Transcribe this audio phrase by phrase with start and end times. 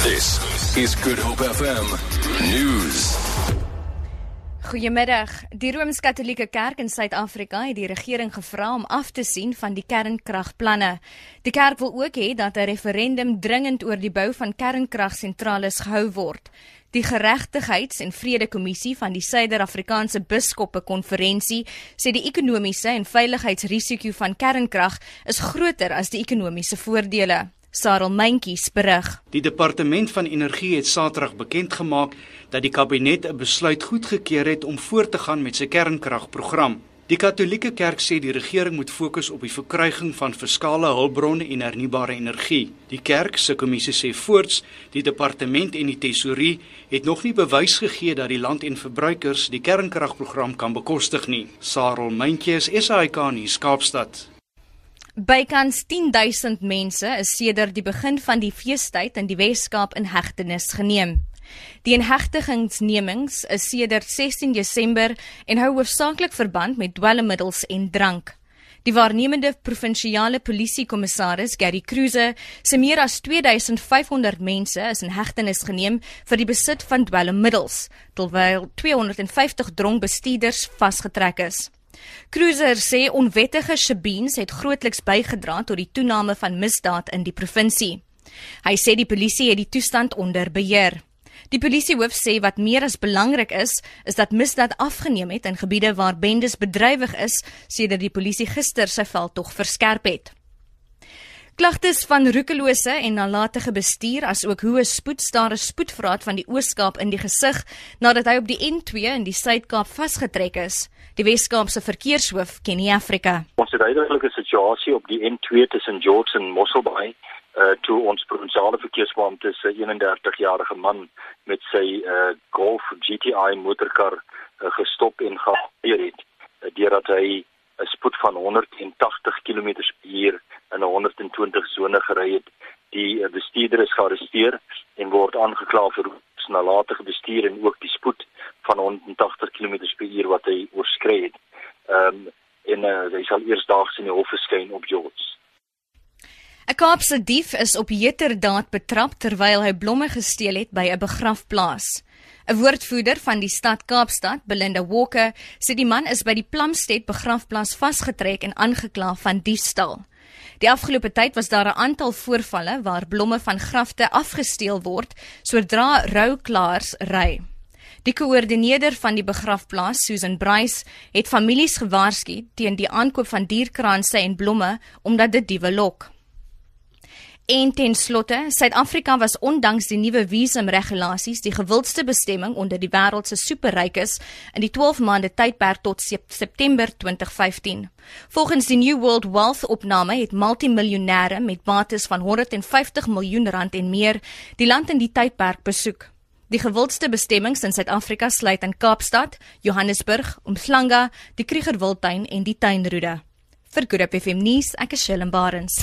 [0.00, 0.40] This
[0.80, 1.84] is Good Hope FM
[2.48, 3.16] News.
[4.70, 5.28] Goeiemiddag.
[5.52, 9.84] Die Rooms-Katolieke Kerk in Suid-Afrika het die regering gevra om af te sien van die
[9.84, 10.94] kernkragplanne.
[11.44, 16.10] Die kerk wil ook hê dat 'n referendum dringend oor die bou van kernkragsentrales gehou
[16.10, 16.48] word.
[16.90, 24.36] Die Geregtigheids- en Vredekommissie van die Suider-Afrikaanse Biskoppe Konferensie sê die ekonomiese en veiligheidsrisiko van
[24.36, 27.50] kernkrag is groter as die ekonomiese voordele.
[27.70, 29.22] Sarel Mentjies berig.
[29.30, 32.16] Die departement van energie het Saterdag bekend gemaak
[32.50, 36.80] dat die kabinet 'n besluit goedgekeur het om voort te gaan met sy kernkragprogram.
[37.06, 41.60] Die Katolieke Kerk sê die regering moet fokus op die verkryging van verskaalde hulpbronne en
[41.60, 42.72] hernubare energie.
[42.88, 47.78] Die kerk se kommissie sê voorts die departement en die tesourie het nog nie bewys
[47.78, 51.46] gegee dat die land en verbruikers die kernkragprogram kan bekostig nie.
[51.58, 54.39] Sarel Mentjies, SAK nuus Kaapstad.
[55.16, 60.68] Bykans 10000 mense is sedert die begin van die feestyd in die Wes-Kaap in hegtenis
[60.78, 61.16] geneem.
[61.82, 65.16] Die inhegtigingsnemings is sedert 16 Desember
[65.50, 68.36] en hou hoofsaaklik verband met dwelmmiddels en drank.
[68.86, 72.30] Die waarnemende provinsiale polisiekommissaris Gary Cruise
[72.62, 75.98] sê meer as 2500 mense is in hegtenis geneem
[76.30, 81.66] vir die besit van dwelmmiddels, terwyl 250 dronk bestuurders vasgetrek is.
[82.30, 88.00] Cruiser sê onwettige shebeens het grootliks bygedra tot die toename van misdaad in die provinsie.
[88.64, 91.00] Hy sê die polisie het die toestand onder beheer.
[91.50, 95.94] Die polisiehoof sê wat meer as belangrik is, is dat misdaad afgeneem het in gebiede
[95.98, 100.30] waar bendes bedrywig is, sedert die polisie gister sy veldtog verskerp het.
[101.60, 107.10] Klagtes van roekelose en nalatige bestuur asook hoe 'n spoedstare spoedvraat van die Oos-Kaap in
[107.10, 107.56] die gesig
[107.98, 110.88] nadat hy op die N2 in die Suid-Kaap vasgetrek is.
[111.16, 113.44] Die Wes-Kaapse verkeershoof Kenny Afrika.
[113.56, 117.14] Ons het uiteindelik 'n situasie op die N2 tussen George en Mosselbaai
[117.56, 121.08] uh toe ons provinsiale verkeersbeampte se 31-jarige man
[121.44, 126.20] met sy uh Golf GTI motorkar uh, gestop en gehaal het
[126.62, 127.44] uh, deurdat hy
[127.80, 130.40] 'n spoed van 180 km/h
[130.80, 132.48] in 'n 120 sone gery het.
[132.96, 134.60] Die bestuurder is gearresteer
[134.96, 136.10] en word aangekla vir
[136.50, 138.26] nalatige bestuur en ook die spoed
[138.68, 141.36] van 180 km/h wat hy oorskry het.
[141.88, 142.28] Ehm um,
[142.70, 145.24] en uh, hy sal eersdaags in die hof verskyn op George.
[146.70, 151.86] 'n Kaapse dief is op heterdaad betrap terwyl hy blomme gesteel het by 'n begrafplaas.
[152.46, 157.06] 'n Woordvoerder van die stad Kaapstad, Belinda Walker, sê die man is by die Plumstead
[157.06, 160.04] begrafplaas vasgetrek en aangekla van diefstal.
[160.58, 166.04] Die afgelope tyd was daar 'n aantal voorvalle waar blomme van grafte afgesteel word sodra
[166.04, 167.40] rouklaars ry.
[168.02, 174.18] Die koördineerder van die begrafplaas, Susan Bryce, het families gewaarsku teen die aankoop van dierkranse
[174.18, 176.10] en blomme omdat dit diewe lok.
[177.50, 183.26] En ten slotte, Suid-Afrika was ondanks die nuwe visumregulasies die gewildste bestemming onder die wêreld
[183.26, 184.20] se superrykes
[184.54, 187.88] in die 12 maande tydperk tot September 2015.
[188.28, 193.90] Volgens die New World Wealth opname het multimiljonêre met bates van 150 miljoen rand en
[193.90, 194.22] meer
[194.56, 196.06] die land in die tydperk besoek.
[196.54, 203.18] Die gewildste bestemmings in Suid-Afrika sluit in Kaapstad, Johannesburg, Umhlanga, die Krugerwildtuin en die Tuinroede.
[203.74, 205.82] Vir Good Hope FM nuus, ek is Shellen Barends.